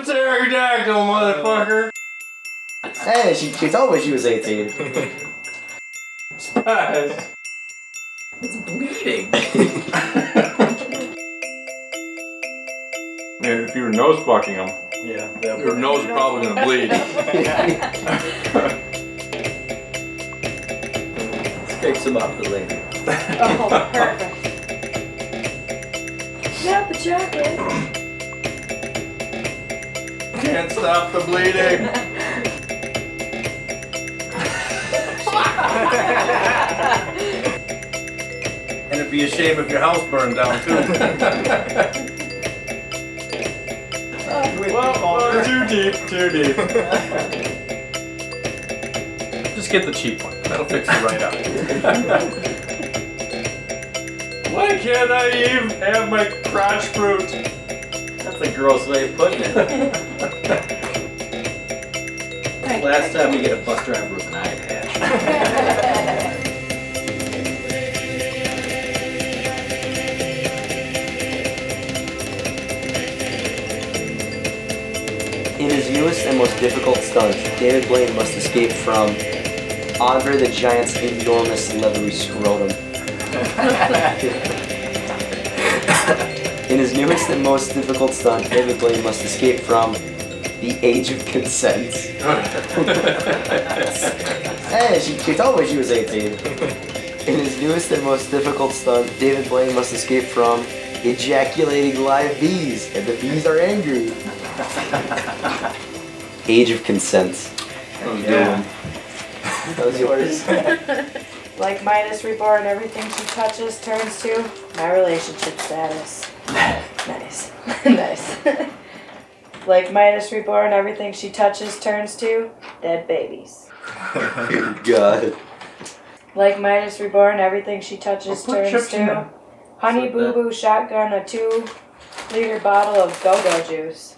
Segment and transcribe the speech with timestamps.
[0.00, 1.90] a pterodactyl, motherfucker.
[3.02, 4.68] Hey, she, she told me she was 18.
[6.64, 7.28] Guys.
[8.42, 9.30] It's bleeding.
[13.40, 14.68] Man, if you were nose fucking him,
[15.04, 16.90] yeah, that your nose is probably gonna bleed.
[21.80, 22.80] Fix him up the lady.
[23.40, 24.34] Oh, perfect.
[26.64, 28.03] Not the chocolate.
[30.44, 31.88] Can't stop the bleeding.
[38.90, 40.74] And it'd be a shame if your house burned down too.
[44.72, 46.56] well, uh, too deep, too deep.
[49.56, 50.40] Just get the cheap one.
[50.42, 51.34] That'll fix it right up.
[54.52, 57.53] Why can't I even have my crotch fruit?
[58.44, 59.54] That's a gross way of putting it.
[62.84, 64.96] Last time we get a bus driver with an eye patch.
[75.58, 79.08] In his newest and most difficult stunt, David Blaine must escape from
[79.98, 82.68] Andre the Giant's enormous leathery scrotum.
[86.74, 91.24] In his newest and most difficult stunt, David Blaine must escape from the age of
[91.24, 91.94] consent.
[94.72, 96.32] hey, she, she told me she was 18.
[97.28, 100.64] In his newest and most difficult stunt, David Blaine must escape from
[101.04, 104.12] ejaculating live bees, and the bees are angry.
[106.52, 107.52] Age of consent.
[108.02, 108.60] Yeah.
[109.76, 110.44] That was yours.
[111.56, 114.44] Like Midas Reborn, everything she touches turns to
[114.76, 116.33] my relationship status.
[116.48, 117.52] Nice.
[117.84, 118.36] nice.
[119.66, 122.50] like Midas Reborn, everything she touches turns to
[122.82, 123.70] dead babies.
[124.84, 125.36] God.
[126.34, 129.30] Like Midas Reborn, everything she touches Well, put turns chips in to there.
[129.78, 131.64] Honey Boo Boo Shotgun, a two
[132.32, 134.16] liter bottle of go go juice.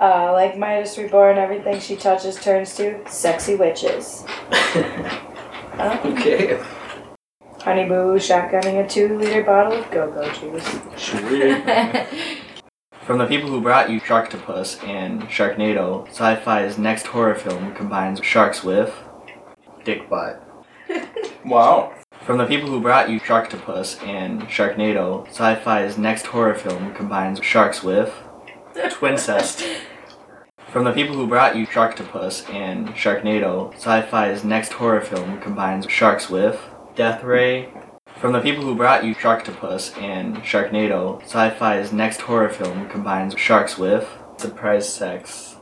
[0.00, 4.24] uh, like Midas Reborn, everything she touches turns to sexy witches.
[4.52, 6.58] Uh, Okay.
[7.66, 10.78] Honey Boo Boo shotgunning a two liter bottle of go go juice.
[10.96, 11.64] Sweet.
[13.02, 18.62] From the people who brought you Sharktopus and Sharknado, Sci-Fi's next horror film combines sharks
[18.62, 18.94] with
[19.84, 20.40] dick butt.
[21.44, 21.92] Wow.
[22.22, 27.82] From the people who brought you Sharktopus and Sharknado, Sci-Fi's next horror film combines sharks
[27.82, 28.14] with
[28.90, 29.66] twincest.
[30.68, 36.30] From the people who brought you Sharktopus and Sharknado, Sci-Fi's next horror film combines sharks
[36.30, 36.60] with
[36.96, 37.68] Death Ray.
[38.16, 43.76] From the people who brought you Sharktopus and Sharknado, Sci-Fi's next horror film combines sharks
[43.76, 44.08] with
[44.38, 45.56] surprise sex.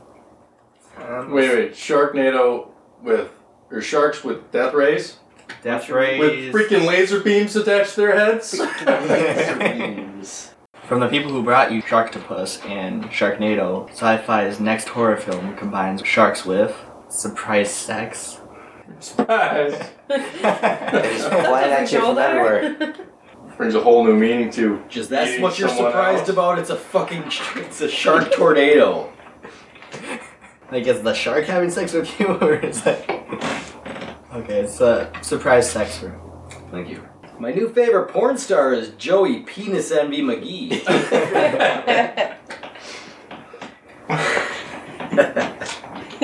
[0.97, 1.73] Um, wait, wait.
[1.73, 2.69] Sharknado
[3.03, 3.31] with
[3.69, 5.17] or sharks with death rays
[5.61, 6.19] Death rays.
[6.19, 8.51] with freaking laser beams attached to their heads.
[10.87, 16.45] From the people who brought you Sharktopus and Sharknado, Sci-Fi's next horror film combines sharks
[16.45, 16.73] with
[17.09, 18.39] surprise sex.
[18.99, 19.91] Surprise.
[20.07, 22.95] They just flying at you from everywhere.
[23.57, 24.83] Brings a whole new meaning to.
[24.89, 26.29] Just that's what you're surprised else.
[26.29, 26.59] about.
[26.59, 27.23] It's a fucking
[27.55, 29.11] it's a shark tornado.
[30.71, 33.09] Like, is the shark having sex with you, or is that?
[34.33, 36.19] Okay, it's a surprise sex room.
[36.69, 37.07] Thank you.
[37.39, 40.83] My new favorite porn star is Joey Penis Envy McGee.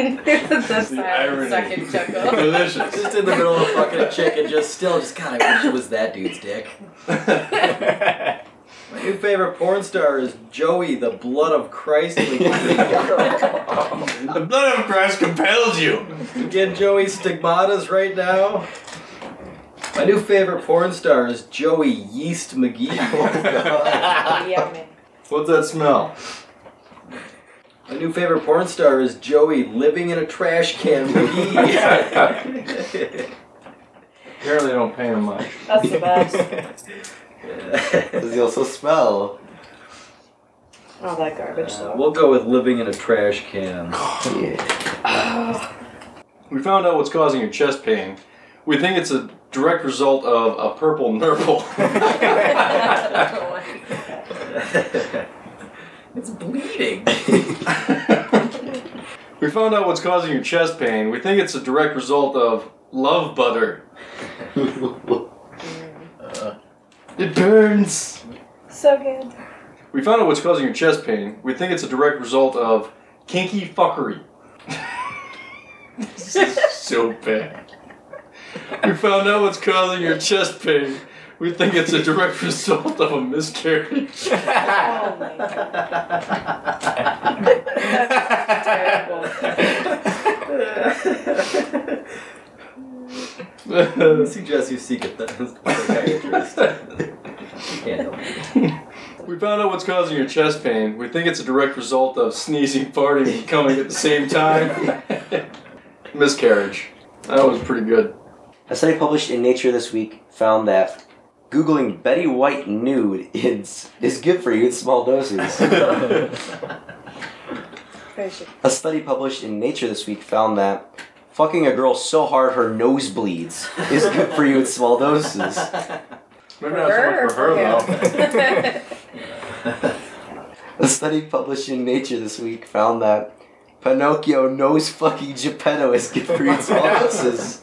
[0.26, 1.50] the The irony.
[1.50, 2.32] second chuckle.
[2.38, 2.94] Delicious.
[2.96, 5.66] just in the middle of fucking a chick and just still just God, I wish
[5.66, 6.68] it was that dude's dick.
[7.08, 8.42] My
[9.04, 12.38] new favorite porn star is Joey, the blood of Christ the
[14.48, 16.06] blood of Christ compels you.
[16.36, 18.68] You get Joey stigmatas right now.
[19.96, 22.90] My new favorite porn star is Joey Yeast McGee.
[22.92, 24.84] Oh Yummy.
[25.30, 26.16] What's that smell?
[27.92, 31.52] My new favorite porn star is Joey living in a trash can McGee.
[34.40, 35.46] Apparently, they don't pay him much.
[35.68, 36.36] That's the best.
[38.14, 39.42] Does he also smell?
[41.04, 41.96] All that garbage Uh, though.
[41.98, 43.92] we'll go with living in a trash can.
[45.04, 45.76] Yeah.
[46.50, 48.16] We found out what's causing your chest pain.
[48.66, 51.66] We think it's a direct result of a purple nurple.
[56.16, 57.06] it's bleeding.
[59.40, 61.10] we found out what's causing your chest pain.
[61.12, 63.84] We think it's a direct result of love butter.
[67.18, 68.24] It burns.
[68.70, 69.32] so good.
[69.92, 71.38] We found out what's causing your chest pain.
[71.44, 72.92] We think it's a direct result of
[73.28, 74.22] kinky fuckery.
[76.00, 77.72] this is so bad.
[78.84, 80.98] We found out what's causing your chest pain.
[81.42, 84.30] We think it's a direct result of a miscarriage.
[84.32, 85.72] Oh my god.
[88.64, 89.26] Terrible.
[93.74, 96.58] I suggest you seek a th- psychiatrist.
[96.58, 99.28] You can't help it.
[99.28, 100.96] We found out what's causing your chest pain.
[100.96, 105.02] We think it's a direct result of sneezing, farting, and coming at the same time.
[106.14, 106.90] Miscarriage.
[107.24, 108.14] That was pretty good.
[108.70, 111.04] A study published in Nature this week found that
[111.52, 115.60] Googling Betty White nude is, is good for you in small doses.
[118.64, 120.98] A study published in Nature this week found that
[121.34, 125.58] fucking a girl so hard her nose bleeds is good for you in small doses.
[126.62, 127.82] Maybe not so much for her, though.
[129.82, 129.96] though.
[130.80, 133.36] A study published in Nature this week found that
[133.82, 137.62] Pinocchio nose fucking Geppetto is good for you in small doses.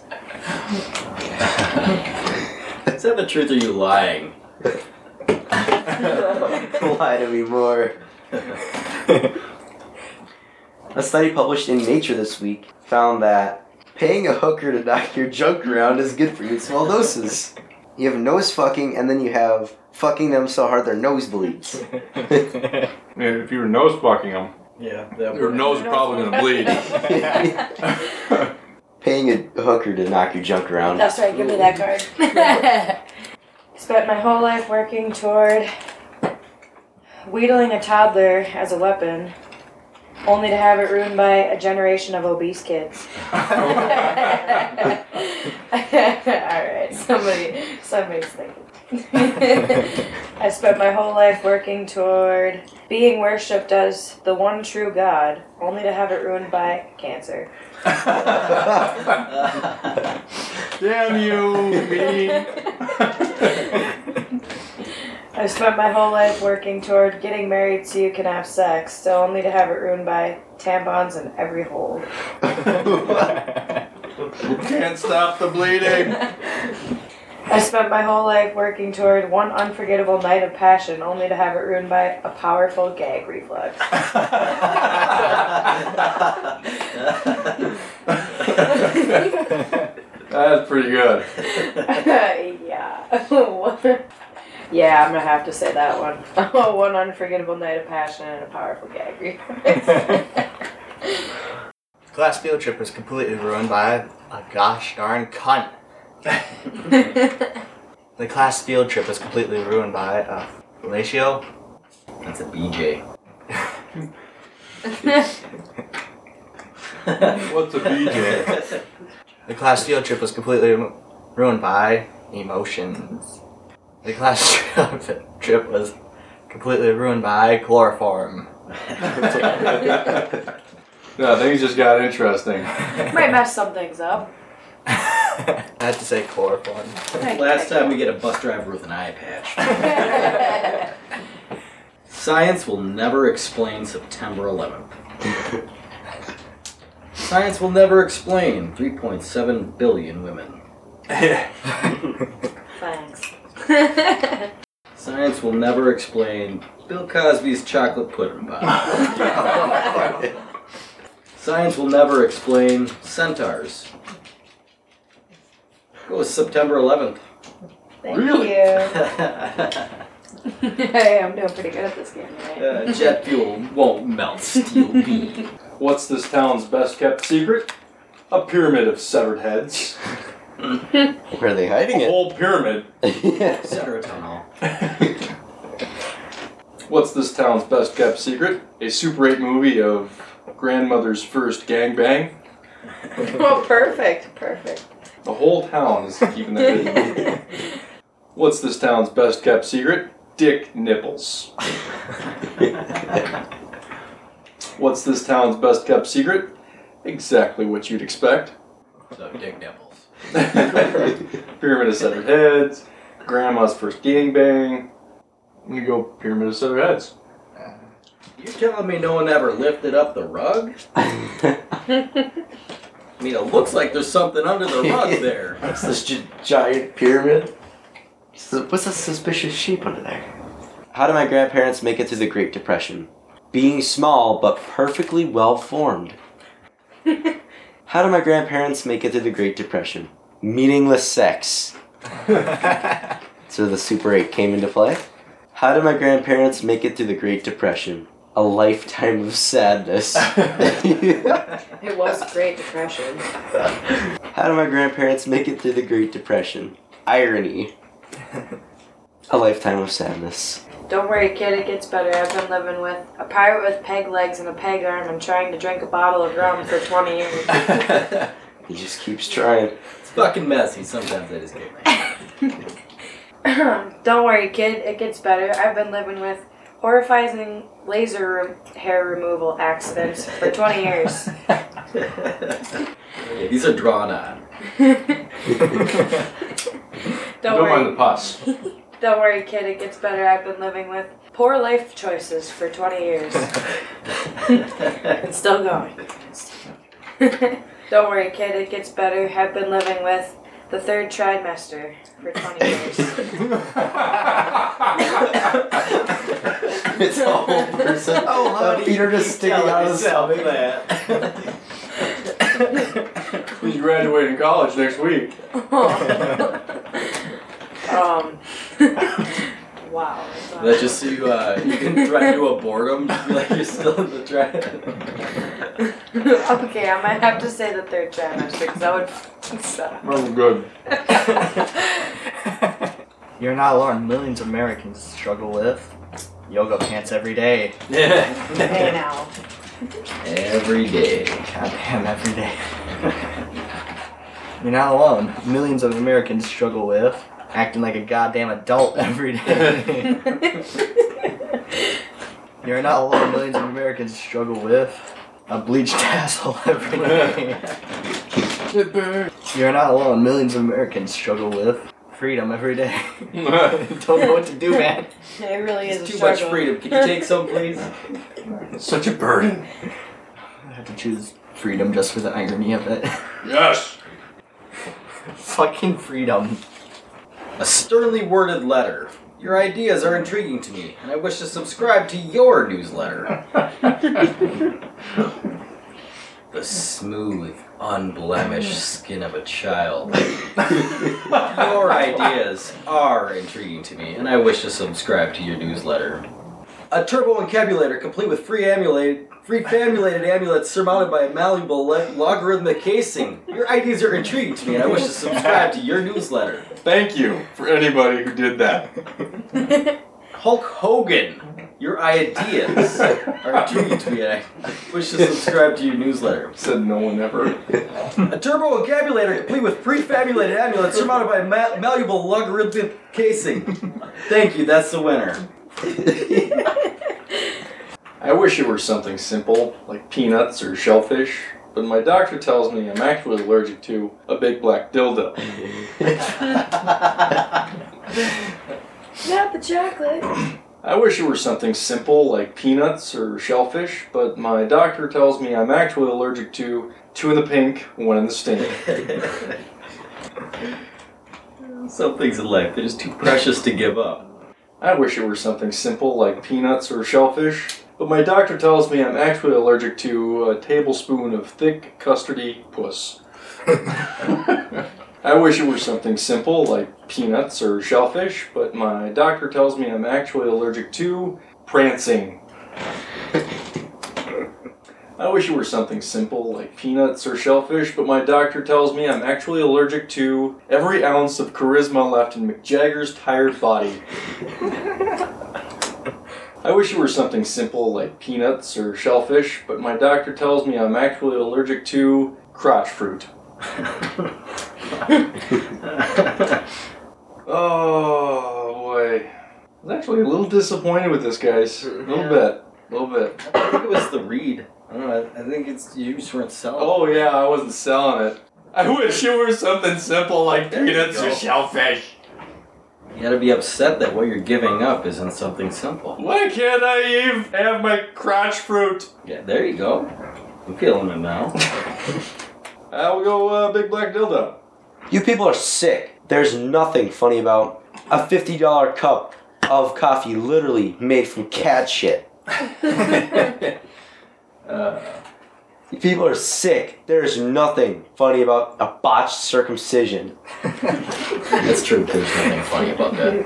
[2.94, 4.32] Is that the truth or are you lying?
[6.98, 7.92] Lie to me more.
[10.94, 15.28] A study published in Nature this week found that paying a hooker to knock your
[15.28, 17.54] junk around is good for you in small doses.
[17.96, 21.84] You have nose fucking, and then you have fucking them so hard their nose bleeds.
[23.18, 26.68] Yeah, if you were nose fucking them, Yeah, that your nose is probably gonna bleed.
[29.08, 30.98] paying a hooker to knock your junk around.
[30.98, 32.00] That's right, give me that card.
[33.76, 35.68] Spent my whole life working toward
[37.26, 39.32] wheedling a toddler as a weapon,
[40.26, 43.08] only to have it ruined by a generation of obese kids.
[43.32, 43.46] Alright,
[46.94, 48.64] somebody somebody's thinking.
[50.40, 55.82] I spent my whole life working toward being worshipped as the one true God, only
[55.82, 57.50] to have it ruined by cancer.
[60.80, 62.30] Damn you, me.
[65.38, 69.22] I spent my whole life working toward getting married so you can have sex, so
[69.22, 72.02] only to have it ruined by tampons in every hole.
[74.66, 76.10] Can't stop the bleeding.
[77.50, 81.56] I spent my whole life working toward one unforgettable night of passion, only to have
[81.56, 83.78] it ruined by a powerful gag reflex.
[90.30, 91.24] That's pretty good.
[92.66, 93.06] yeah.
[94.70, 96.16] yeah, I'm gonna have to say that one.
[96.76, 99.86] one unforgettable night of passion and a powerful gag reflex.
[102.12, 105.70] Class field trip was completely ruined by a gosh darn cunt.
[108.16, 110.46] The class field trip was completely ruined by uh,
[110.82, 111.44] a fellatio.
[112.24, 113.04] That's a BJ.
[117.52, 118.82] What's a BJ?
[119.46, 120.74] The class field trip was completely
[121.36, 123.40] ruined by emotions.
[124.04, 124.62] The class
[125.00, 125.94] trip- trip was
[126.48, 128.48] completely ruined by chloroform.
[131.18, 132.62] No, things just got interesting.
[132.62, 134.32] Might mess some things up.
[135.80, 136.88] I had to say chloroform.
[137.38, 140.94] Last time we get a bus driver with an eye patch.
[142.08, 144.90] Science will never explain September 11th.
[147.14, 150.60] Science will never explain 3.7 billion women.
[152.80, 153.22] Thanks.
[154.96, 160.24] Science will never explain Bill Cosby's chocolate pudding pop.
[161.36, 163.86] Science will never explain centaurs.
[166.08, 167.18] Go was September 11th.
[168.02, 168.48] Thank Really?
[168.50, 168.54] you.
[170.86, 172.62] hey, I'm doing pretty good at this game, right?
[172.62, 175.46] Uh, jet fuel won't melt steel beam.
[175.78, 177.72] What's this town's best kept secret?
[178.32, 179.96] A pyramid of severed heads.
[180.58, 182.10] Where are they hiding A it?
[182.10, 182.86] whole pyramid.
[183.02, 183.60] yeah.
[183.62, 184.44] Center Town
[186.88, 188.62] What's this town's best kept secret?
[188.80, 190.10] A Super 8 movie of
[190.56, 192.32] grandmother's first gangbang.
[193.18, 194.86] oh, perfect, perfect.
[195.24, 197.40] The whole town is keeping that hidden.
[198.34, 200.12] What's this town's best kept secret?
[200.36, 201.52] Dick nipples.
[204.78, 206.56] What's this town's best kept secret?
[207.04, 208.52] Exactly what you'd expect.
[209.16, 210.06] So, Dick Nipples.
[211.60, 212.84] Pyramid of severed heads.
[213.26, 214.90] Grandma's first gangbang.
[215.68, 217.14] You go pyramid of severed heads.
[218.38, 220.74] You're telling me no one ever lifted up the rug?
[223.18, 225.56] I mean, it looks like there's something under the rug there.
[225.60, 227.54] What's this gi- giant pyramid?
[228.34, 230.24] So What's that suspicious shape under there?
[230.92, 233.08] How did my grandparents make it through the Great Depression?
[233.50, 236.14] Being small but perfectly well formed.
[237.86, 240.10] How did my grandparents make it through the Great Depression?
[240.42, 241.76] Meaningless sex.
[243.48, 244.96] So the Super 8 came into play.
[245.54, 248.06] How did my grandparents make it through the Great Depression?
[248.38, 250.14] A lifetime of sadness.
[251.82, 253.18] It was a Great Depression.
[253.18, 256.76] How did my grandparents make it through the Great Depression?
[257.04, 257.74] Irony.
[259.30, 260.64] A lifetime of sadness.
[260.88, 262.14] Don't worry, kid, it gets better.
[262.14, 265.50] I've been living with a pirate with peg legs and a peg arm and trying
[265.50, 267.46] to drink a bottle of rum for 20 years.
[268.68, 269.70] He just keeps trying.
[269.98, 270.84] It's fucking messy.
[270.84, 271.54] Sometimes I just
[273.44, 275.52] get Don't worry, kid, it gets better.
[275.58, 276.44] I've been living with
[276.80, 281.28] horrifying laser re- hair removal accidents for 20 years.
[281.94, 284.46] Yeah, these are drawn on.
[284.78, 285.28] Don't
[287.42, 288.44] Don't mind worry, the pus.
[289.00, 290.26] don't worry, kid, it gets better.
[290.26, 293.32] I've been living with poor life choices for 20 years.
[294.48, 295.94] It's still going.
[297.90, 299.28] Don't worry, kid, it gets better.
[299.28, 300.34] I've been living with
[300.70, 302.98] the third trimester for 20 years.
[307.00, 308.24] It's a whole person.
[308.26, 310.38] Oh, Uh, feet are just sticking out of the stomach.
[313.60, 315.32] He's graduating college next week.
[317.92, 318.38] um.
[319.90, 320.24] Wow.
[320.62, 323.08] That's just so you, uh, you can threaten to abort them.
[323.08, 324.54] Just be like you're still in the track.
[326.14, 330.04] okay, I might have to say the third trimester because that would fucking suck.
[330.04, 330.68] I'm good.
[333.40, 334.06] You're not alone.
[334.08, 335.94] Millions of Americans struggle with
[336.50, 337.72] yoga pants every day.
[337.88, 338.24] Yeah.
[338.54, 339.28] Hey now.
[340.26, 341.24] Every day.
[341.24, 342.52] Goddamn, every day.
[344.62, 345.32] You're not alone.
[345.46, 347.14] Millions of Americans struggle with
[347.50, 350.20] acting like a goddamn adult every day.
[352.66, 353.32] You're not alone.
[353.32, 354.94] Millions of Americans struggle with
[355.48, 357.56] a bleached asshole every day.
[359.56, 360.22] You're not alone.
[360.22, 361.78] Millions of Americans struggle with
[362.12, 362.94] freedom every day.
[363.32, 365.06] Don't know what to do, man.
[365.40, 366.78] It really is It's a too much freedom.
[366.80, 367.80] Can you take some, please?
[368.76, 369.66] Such a burden.
[370.68, 373.02] I have to choose freedom just for the irony of it.
[373.46, 373.96] Yes.
[375.36, 376.58] Fucking freedom.
[377.58, 379.10] A sternly worded letter.
[379.40, 383.44] Your ideas are intriguing to me, and I wish to subscribe to your newsletter.
[386.52, 390.14] the smooth, unblemished skin of a child.
[390.56, 396.24] your ideas are intriguing to me, and I wish to subscribe to your newsletter.
[396.92, 402.12] A turbo encabulator complete with free amulet, free famulated amulets surmounted by a malleable lo-
[402.12, 403.40] logarithmic casing.
[403.48, 406.62] Your ideas are intriguing to me, and I wish to subscribe to your newsletter.
[406.84, 408.90] Thank you for anybody who did that.
[410.34, 411.40] Hulk Hogan,
[411.78, 416.52] your ideas are intriguing to me, and I wish to subscribe to your newsletter.
[416.54, 417.46] Said no one ever.
[417.46, 423.62] A turbo encabulator complete with prefabulated amulets surmounted by a ma- malleable logarithmic casing.
[424.28, 425.48] Thank you, that's the winner.
[428.20, 431.38] I wish it were something simple, like peanuts or shellfish,
[431.74, 435.36] but my doctor tells me I'm actually allergic to a big black dildo.
[439.28, 440.58] Not the chocolate.
[440.82, 445.54] I wish it were something simple, like peanuts or shellfish, but my doctor tells me
[445.54, 448.66] I'm actually allergic to two in the pink, one in the stink.
[451.88, 454.24] Some things in life, they're just too precious to give up.
[454.80, 459.02] I wish it were something simple, like peanuts or shellfish, but my doctor tells me
[459.02, 463.20] I'm actually allergic to a tablespoon of thick, custardy puss.
[465.24, 469.90] I wish it were something simple like peanuts or shellfish, but my doctor tells me
[469.90, 472.40] I'm actually allergic to prancing.
[475.18, 479.08] I wish it were something simple like peanuts or shellfish, but my doctor tells me
[479.08, 484.00] I'm actually allergic to every ounce of charisma left in Mick Jagger's tired body.
[486.64, 490.76] I wish it were something simple like peanuts or shellfish, but my doctor tells me
[490.78, 493.26] I'm actually allergic to crotch fruit.
[497.50, 499.26] Oh boy.
[499.26, 499.30] I
[499.82, 501.82] was actually a little disappointed with this, guys.
[501.84, 502.28] A little Yeah.
[502.28, 502.62] bit.
[502.90, 503.40] A little bit.
[503.54, 504.66] I think it was the read.
[504.90, 506.80] I don't know, I I think it's you just weren't selling.
[506.82, 508.40] Oh yeah, I wasn't selling it.
[508.74, 512.16] I wish it were something simple like There peanuts or shellfish.
[513.18, 516.14] You gotta be upset that what you're giving up isn't something simple.
[516.20, 519.10] Why can't I even have my crotch fruit?
[519.26, 520.06] Yeah, there you go.
[520.64, 521.52] I'm feeling it now.
[522.92, 524.54] I'll go uh, big black dildo.
[525.10, 526.20] You people are sick.
[526.28, 529.34] There's nothing funny about a $50 cup
[529.68, 532.30] of coffee literally made from cat shit.
[534.68, 535.27] Uh, You
[536.00, 537.00] people are sick.
[537.06, 540.36] There is nothing funny about a botched circumcision.
[540.62, 542.04] that's true.
[542.04, 543.44] There's nothing funny about that.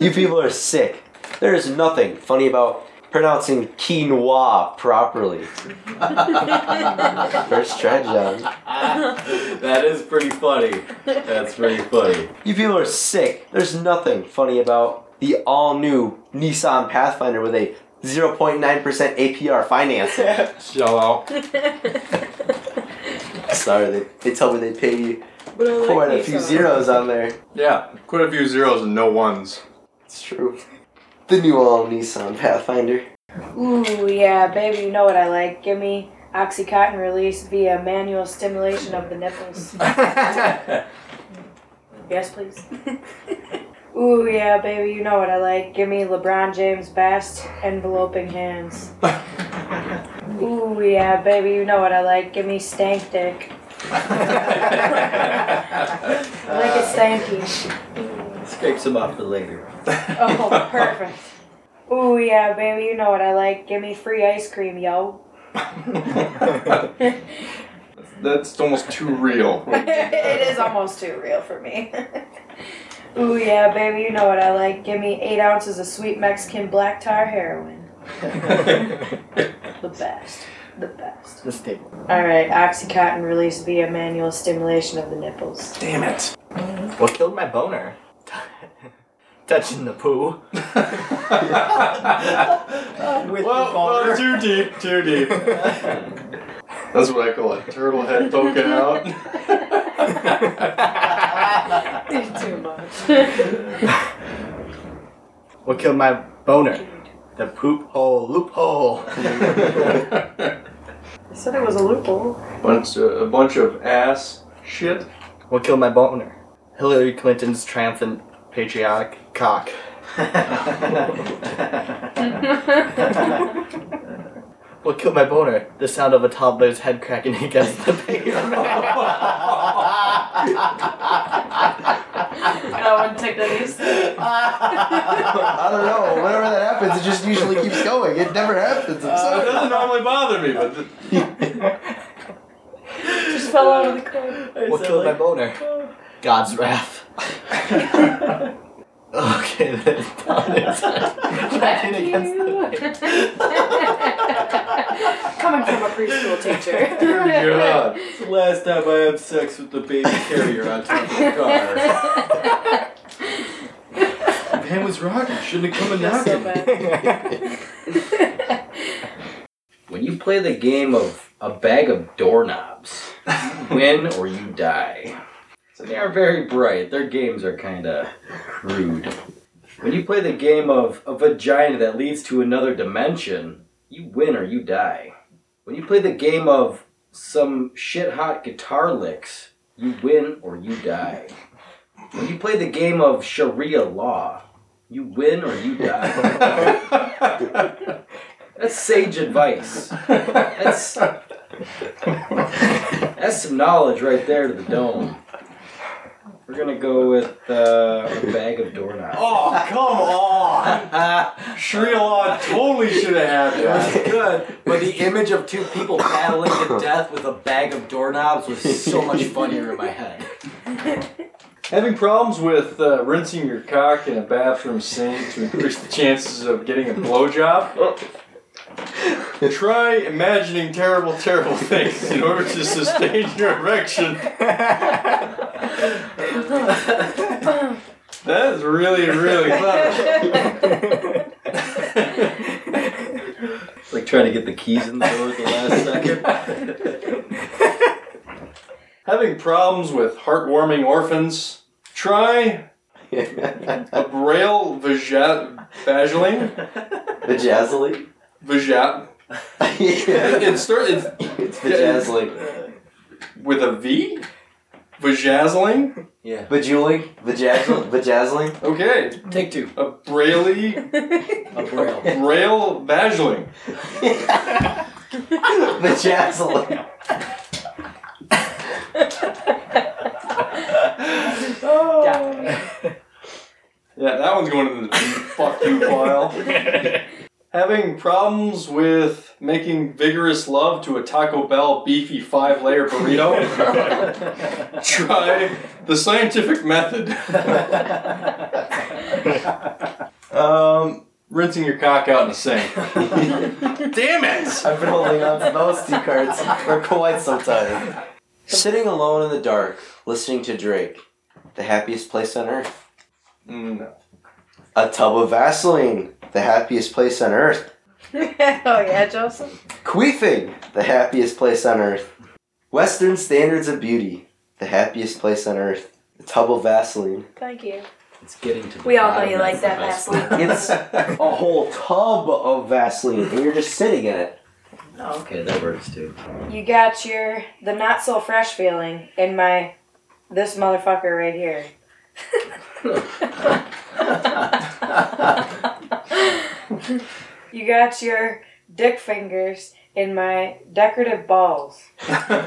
[0.00, 1.02] You people are sick.
[1.40, 5.44] There is nothing funny about pronouncing quinoa properly.
[7.48, 8.42] First try, John.
[9.60, 10.82] that is pretty funny.
[11.04, 12.28] That's pretty funny.
[12.44, 13.50] You people are sick.
[13.50, 20.60] There's nothing funny about the all new Nissan Pathfinder with a 0.9% APR financing.
[20.60, 21.28] Shell out.
[23.54, 25.24] Sorry, they, they told me they pay you
[25.56, 26.46] But I like quite a few songs.
[26.46, 27.32] zeros on there.
[27.54, 29.62] Yeah, quite a few zeros and no ones.
[30.04, 30.58] It's true.
[31.28, 33.04] The new all Nissan Pathfinder.
[33.56, 35.62] Ooh, yeah, baby, you know what I like.
[35.62, 39.74] Give me Oxycontin release via manual stimulation of the nipples.
[42.10, 42.64] Yes, please.
[43.98, 45.74] Ooh, yeah, baby, you know what I like.
[45.74, 48.92] Give me LeBron James best enveloping hands.
[50.40, 52.32] Ooh, yeah, baby, you know what I like.
[52.32, 53.50] Give me stank dick.
[53.90, 53.98] I
[56.48, 58.46] like it stanky.
[58.46, 59.68] Scrapes them off for later.
[60.20, 61.18] Oh, perfect.
[61.90, 63.66] Ooh, yeah, baby, you know what I like.
[63.66, 65.22] Give me free ice cream, yo.
[68.22, 69.64] That's almost too real.
[69.66, 71.92] it is almost too real for me.
[73.18, 74.84] Ooh, yeah, baby, you know what I like.
[74.84, 77.84] Give me eight ounces of sweet Mexican black tar heroin.
[79.80, 80.40] The best.
[80.80, 81.44] The best.
[81.44, 81.88] The staple.
[82.10, 85.78] Alright, Oxycontin released via manual stimulation of the nipples.
[85.78, 86.34] Damn it.
[86.98, 87.94] What killed my boner?
[89.46, 90.40] Touching the poo.
[90.52, 90.64] With
[93.44, 95.28] well, well, too deep, too deep.
[95.28, 99.06] That's what I call a turtle head poking out.
[102.40, 103.08] Too much.
[105.68, 106.14] What killed my
[106.46, 106.78] boner?
[107.36, 109.04] The poop hole loophole.
[109.06, 110.62] I
[111.34, 112.40] said it was a loophole.
[112.62, 115.02] bunch of, a bunch of ass shit.
[115.50, 116.34] What killed my boner?
[116.78, 119.68] Hillary Clinton's triumphant patriotic cock.
[124.82, 125.66] What killed my boner?
[125.78, 128.54] The sound of a toddler's head cracking against the pavement.
[132.78, 133.80] That one took the least.
[134.18, 136.22] I don't know.
[136.22, 138.16] Whenever that happens, it just usually keeps going.
[138.16, 139.04] It never happens.
[139.04, 140.84] I'm Uh, it doesn't normally bother me, but the,
[143.32, 144.68] Just fell out of the car.
[144.68, 145.52] what killed my boner?
[146.22, 147.04] God's wrath.
[149.14, 151.16] okay, then toddler's head
[151.58, 152.48] cracking against the
[155.38, 156.96] Coming from a preschool teacher.
[157.58, 157.96] God.
[157.96, 161.32] It's the last time I have sex with the baby carrier on top of the
[164.52, 164.62] car.
[164.64, 165.36] Man was rocking.
[165.38, 167.58] Shouldn't have come and That's so bad.
[169.88, 175.16] When you play the game of a bag of doorknobs, you win or you die.
[175.78, 176.90] So they are very bright.
[176.90, 179.14] Their games are kind of crude.
[179.78, 184.34] When you play the game of a vagina that leads to another dimension, you win
[184.34, 185.12] or you die.
[185.62, 190.74] When you play the game of some shit hot guitar licks, you win or you
[190.82, 191.28] die.
[192.10, 194.42] When you play the game of Sharia law,
[194.90, 196.10] you win or you die.
[198.56, 199.90] That's sage advice.
[200.08, 200.98] That's
[203.28, 205.16] that's some knowledge right there to the dome.
[206.48, 209.18] We're gonna go with uh, a bag of doorknobs.
[209.18, 211.32] Oh, come on!
[211.58, 214.04] Sharia law totally should have had that.
[214.10, 218.48] good, but the image of two people battling to death with a bag of doorknobs
[218.48, 220.24] was so much funnier in my head.
[221.64, 226.46] Having problems with uh, rinsing your cock in a bathroom sink to increase the chances
[226.46, 227.98] of getting a blowjob?
[229.50, 234.16] Try imagining terrible, terrible things in order to sustain your erection.
[238.24, 241.32] That is really, really clever.
[243.78, 246.24] It's like trying to get the keys in the door at the last second.
[249.06, 251.62] Having problems with heartwarming orphans?
[251.94, 252.70] Try
[253.12, 256.50] a braille vaja- vagiling.
[257.22, 258.06] Vajazzling?
[258.44, 259.08] Vajat.
[259.60, 260.36] yeah.
[260.38, 262.72] It started It's vajazzling.
[263.42, 264.18] with a V?
[265.00, 266.06] Vajazzling?
[266.22, 266.46] Yeah.
[266.46, 267.08] Vajuling?
[267.24, 267.90] Vajazzling?
[267.92, 268.62] Vajazzling?
[268.62, 269.10] Okay.
[269.30, 269.70] Take two.
[269.76, 272.00] A braille, A braille.
[272.20, 273.48] braille vagiling.
[275.80, 276.84] Vajazzling.
[281.70, 282.04] Oh.
[284.00, 286.32] Yeah, that one's going in the fuck you file.
[287.58, 293.34] Having problems with making vigorous love to a Taco Bell beefy five layer burrito?
[294.84, 297.08] Try the scientific method.
[300.30, 302.72] Um, Rinsing your cock out in the sink.
[303.92, 304.64] Damn it!
[304.64, 308.04] I've been holding on to those two cards for quite some time.
[308.46, 310.96] Sitting alone in the dark, listening to Drake.
[311.56, 312.84] The happiest place on earth.
[313.44, 313.97] No.
[314.78, 316.14] A tub of Vaseline.
[316.30, 317.74] The happiest place on earth.
[318.14, 319.66] oh yeah, Joseph.
[319.82, 320.54] Queefing.
[320.72, 322.12] The happiest place on earth.
[322.70, 324.28] Western standards of beauty.
[324.60, 325.98] The happiest place on earth.
[326.20, 327.26] A tub of Vaseline.
[327.34, 327.82] Thank you.
[328.22, 330.40] It's getting to the We all know you like that Vaseline.
[330.48, 334.38] It's a whole tub of Vaseline, and you're just sitting in it.
[334.96, 336.14] Oh, okay, that works too.
[336.52, 339.74] You got your the not so fresh feeling in my
[340.30, 341.64] this motherfucker right here.
[347.52, 348.42] you got your
[348.74, 351.82] dick fingers in my decorative balls.
[352.06, 352.38] Very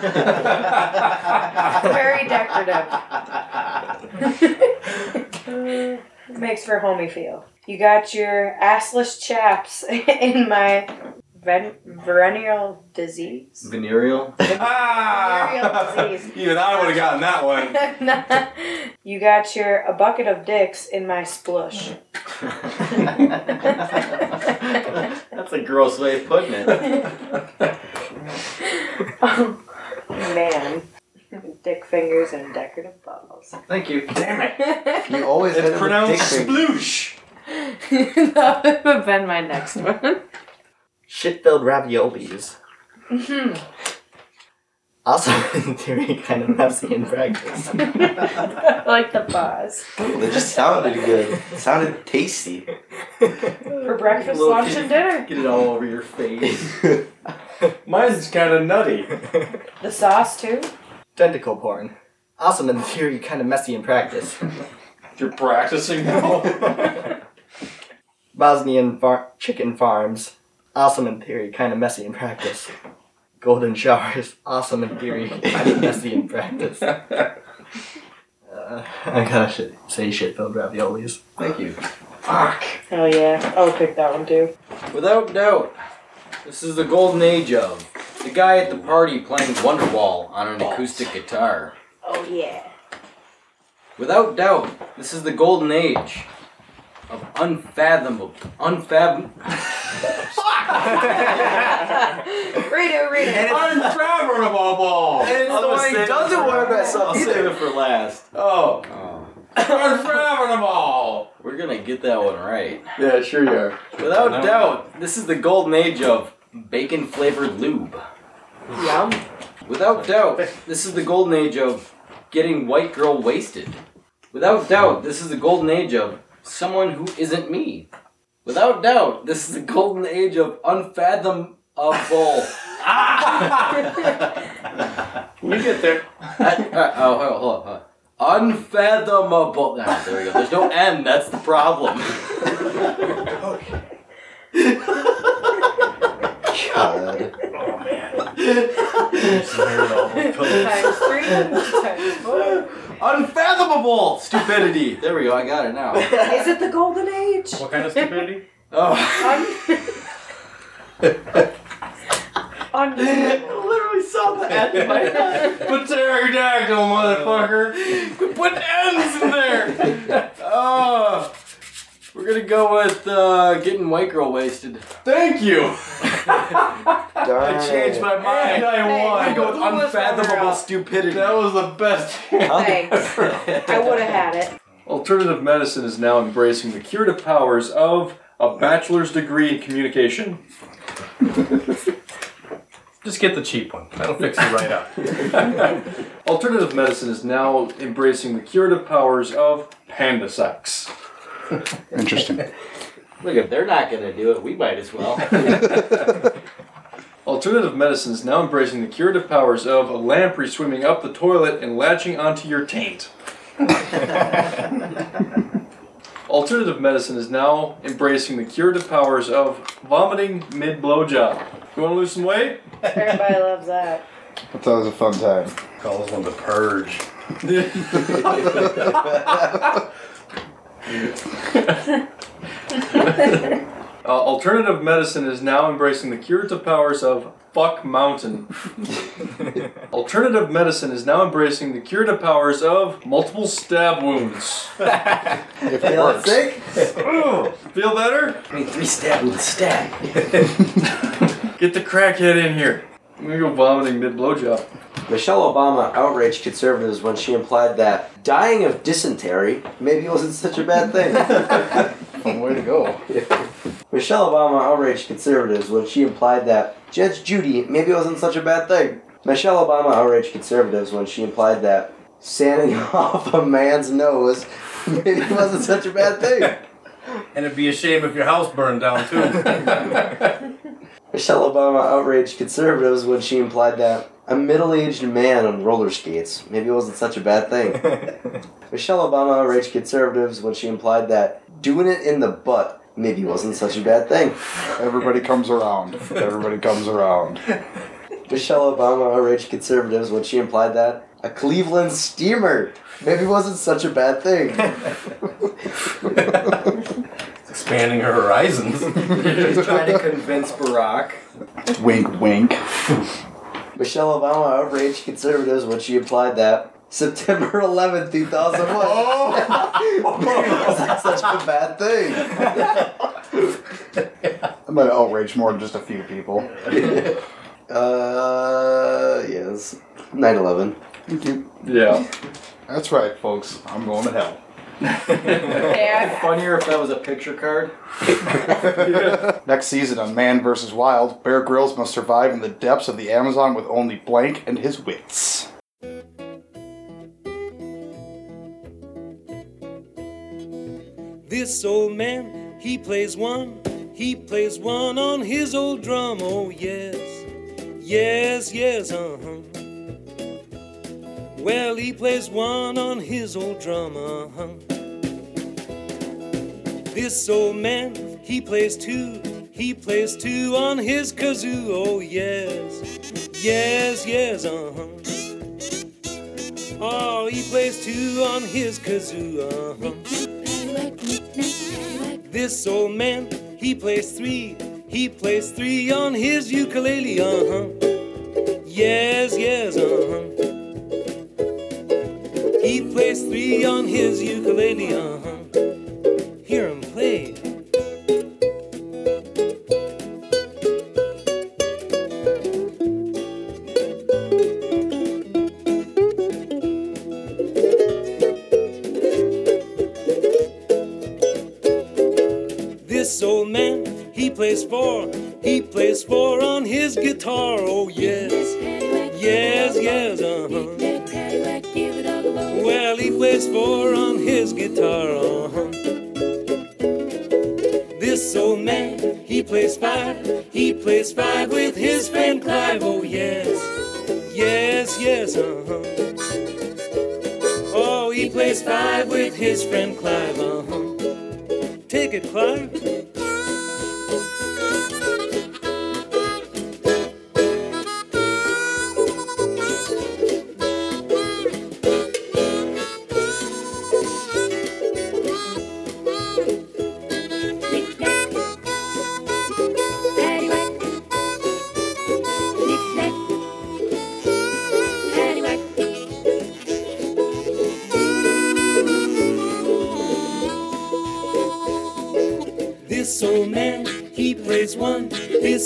[2.27, 2.87] decorative.
[6.29, 7.45] Makes for homey feel.
[7.67, 10.87] You got your assless chaps in my
[11.43, 13.67] ven- venereal disease.
[13.69, 14.33] Venereal?
[14.39, 15.49] Ah!
[15.95, 16.31] Venereal disease.
[16.37, 18.87] Even I would have gotten that one.
[19.03, 21.91] you got your a bucket of dicks in my splush.
[25.31, 26.65] That's a gross way of putting it.
[29.21, 29.61] oh,
[30.09, 30.81] man.
[31.63, 33.53] Dick fingers and decorative balls.
[33.67, 34.05] Thank you.
[34.07, 35.09] Damn it.
[35.11, 36.81] You always It's pronounced dick fingers.
[36.81, 38.33] sploosh.
[38.33, 40.21] that would have been my next one.
[41.21, 42.55] Shit-filled raviolis.
[43.09, 43.59] Mhm.
[45.05, 47.67] Also, in theory, kind of messy in practice.
[47.73, 49.83] I like the pause.
[49.97, 51.33] They just sounded good.
[51.51, 52.65] It sounded tasty.
[53.19, 54.77] For breakfast, Little lunch, kid.
[54.77, 55.25] and dinner.
[55.27, 56.73] Get it all over your face.
[57.85, 59.05] Mine's kind of nutty.
[59.81, 60.61] The sauce, too.
[61.17, 61.97] Tentacle porn.
[62.39, 64.37] Awesome in theory, kind of messy in practice.
[65.17, 67.21] You're practicing now.
[68.33, 70.37] Bosnian far- chicken farms.
[70.75, 72.69] Awesome in theory, kind of messy in practice.
[73.39, 74.35] Golden showers.
[74.45, 76.81] Awesome in theory, kind of messy in practice.
[76.81, 77.35] Uh,
[79.05, 81.19] I gotta shit, say shit-filled raviolis.
[81.37, 81.71] Thank you.
[81.71, 82.63] Fuck.
[82.91, 83.53] Oh, yeah.
[83.57, 84.55] I would pick that one, too.
[84.93, 85.75] Without doubt,
[86.45, 87.89] this is the golden age of
[88.23, 91.73] the guy at the party playing Wonderwall on an acoustic guitar.
[92.05, 92.69] Oh, yeah.
[93.97, 96.23] Without doubt, this is the golden age
[97.11, 99.31] of unfathomable, unfathom.
[102.69, 103.71] redo, redo.
[103.71, 105.21] Unfathomable.
[105.23, 107.13] And it's I'm the gonna one he it doesn't for- want to mess up I'll
[107.15, 107.49] save either.
[107.49, 108.25] it for last.
[108.33, 108.81] Oh.
[108.89, 111.31] Oh, Unfathomable.
[111.43, 112.83] we're gonna get that one right.
[112.97, 113.79] Yeah, sure you are.
[113.99, 114.41] Without No.
[114.41, 116.33] doubt, this is the golden age of
[116.69, 117.95] bacon flavored lube.
[118.69, 119.11] Yum.
[119.67, 121.93] Without doubt, this is the golden age of
[122.31, 123.69] getting white girl wasted.
[124.31, 127.89] Without doubt, this is the golden age of someone who isn't me.
[128.45, 131.57] Without doubt, this is the golden age of unfathomable.
[135.43, 136.05] You get there.
[136.21, 137.81] Uh, uh, oh, hold on, hold on, hold on.
[138.51, 139.77] Unfathomable.
[139.81, 140.31] Ah, there we go.
[140.33, 141.03] There's no end.
[141.05, 141.99] That's the problem.
[143.43, 143.81] Okay.
[146.73, 147.50] God.
[148.17, 149.49] Times
[150.97, 152.69] three, times four.
[153.01, 154.95] Unfathomable stupidity.
[154.95, 155.33] There we go.
[155.35, 155.95] I got it now.
[155.95, 157.51] Is it the golden age?
[157.53, 158.45] What kind of stupidity?
[158.73, 158.95] Oh.
[162.73, 165.59] Un- literally saw the N in my head.
[165.59, 167.73] Pterodactyl, motherfucker.
[168.33, 170.31] Put N's in there.
[170.41, 171.10] Oh.
[172.21, 174.77] We're gonna go with uh, getting white girl wasted.
[175.03, 175.61] Thank you.
[176.25, 178.01] Darn I changed it.
[178.01, 178.63] my mind.
[178.63, 179.23] I I'm won.
[179.25, 180.57] gonna go with Who was unfathomable runner-up?
[180.57, 181.13] stupidity.
[181.15, 182.15] That was the best.
[182.29, 183.17] Thanks.
[183.17, 184.61] I would have had it.
[184.85, 190.37] Alternative medicine is now embracing the curative powers of a bachelor's degree in communication.
[193.03, 193.87] Just get the cheap one.
[193.97, 196.27] That'll fix it right up.
[196.27, 200.87] Alternative medicine is now embracing the curative powers of panda sex.
[201.91, 202.37] Interesting.
[203.23, 205.19] Look, if they're not gonna do it, we might as well.
[207.27, 211.61] Alternative medicine is now embracing the curative powers of a lamprey swimming up the toilet
[211.63, 213.11] and latching onto your taint.
[216.29, 221.45] Alternative medicine is now embracing the curative powers of vomiting mid blowjob.
[221.75, 222.59] You want to lose some weight?
[222.81, 224.07] Everybody loves that.
[224.51, 225.49] That's always a fun time.
[225.79, 226.99] Calls one the purge.
[234.03, 238.47] Uh, alternative medicine is now embracing the curative powers of fuck mountain.
[239.93, 244.67] alternative medicine is now embracing the curative powers of multiple stab wounds.
[244.79, 246.25] If it Feeling works.
[246.25, 246.53] sick?
[247.73, 248.41] Feel better?
[248.49, 249.91] I mean, three stab with a stab.
[251.59, 252.83] Get the crackhead in here.
[253.21, 254.65] I'm gonna go vomiting mid blowjob.
[255.11, 260.63] Michelle Obama outraged conservatives when she implied that dying of dysentery maybe wasn't such a
[260.63, 261.13] bad thing.
[262.23, 262.99] Fun way to go.
[263.91, 268.67] Michelle Obama outraged conservatives when she implied that Judge Judy maybe wasn't such a bad
[268.67, 269.01] thing.
[269.23, 274.47] Michelle Obama outraged conservatives when she implied that sanding off a man's nose
[274.87, 276.41] maybe wasn't such a bad thing.
[277.35, 279.21] And it'd be a shame if your house burned down too.
[281.13, 286.69] Michelle Obama outraged conservatives when she implied that a middle-aged man on roller skates maybe
[286.69, 287.73] it wasn't such a bad thing.
[288.71, 293.55] Michelle Obama outraged conservatives when she implied that doing it in the butt maybe wasn't
[293.55, 294.29] such a bad thing.
[294.79, 295.95] Everybody comes around.
[296.11, 297.39] Everybody comes around.
[298.29, 302.73] Michelle Obama outraged conservatives when she implied that a Cleveland steamer
[303.05, 304.49] maybe wasn't such a bad thing.
[307.51, 308.79] Expanding her horizons.
[309.55, 311.11] She's trying to convince Barack.
[311.81, 312.51] Wink, wink.
[313.77, 320.03] Michelle Obama outraged conservatives when she implied that September 11th, 2001 maybe
[320.65, 322.13] wasn't such a bad thing.
[324.67, 326.39] I'm going to outrage more than just a few people.
[327.69, 329.75] Uh, yes.
[330.13, 330.75] 9 11.
[331.07, 331.51] Thank you.
[331.65, 332.09] Yeah.
[332.67, 333.61] That's right, folks.
[333.65, 334.37] I'm going to hell.
[334.81, 336.19] Yeah.
[336.19, 337.71] Funnier if that was a picture card.
[339.47, 340.73] Next season on Man vs.
[340.73, 344.57] Wild, Bear Grylls must survive in the depths of the Amazon with only Blank and
[344.57, 345.49] his wits.
[351.27, 353.61] This old man, he plays one,
[353.93, 356.19] he plays one on his old drum.
[356.21, 356.97] Oh, yes,
[357.79, 359.37] yes, yes, uh huh.
[361.39, 364.70] Well, he plays one on his old drum, uh huh.
[366.93, 371.69] This old man, he plays two, he plays two on his kazoo.
[371.69, 372.99] Oh, yes,
[373.41, 374.87] yes, yes, uh huh.
[376.81, 379.93] Oh, he plays two on his kazoo, uh huh.
[382.29, 384.57] This old man, he plays three.
[384.89, 387.67] He plays three on his ukulele, uh huh.
[388.65, 390.23] Yes, yes, uh huh.
[392.61, 395.20] He plays three on his ukulele, uh huh.
[414.41, 415.07] Plays four.
[415.43, 417.57] He plays four on his guitar.
[417.59, 418.33] Oh yes,
[419.21, 420.65] yes, yes, uh huh.
[422.65, 425.09] Well, he plays four on his guitar.
[425.11, 425.71] Uh huh.
[427.99, 430.17] This old man, he plays five.
[430.51, 432.81] He plays five with his friend Clive.
[432.81, 433.47] Oh yes,
[434.33, 435.83] yes, yes, uh huh.
[437.75, 440.39] Oh, he plays five with his friend Clive.
[440.39, 441.77] Uh huh.
[441.87, 443.00] Take it, Clive.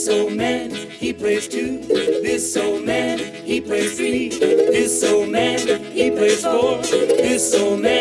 [0.06, 1.80] This old man, he plays two.
[1.80, 4.30] This old man, he plays three.
[4.30, 6.78] This old man, he plays four.
[6.84, 7.95] This old man,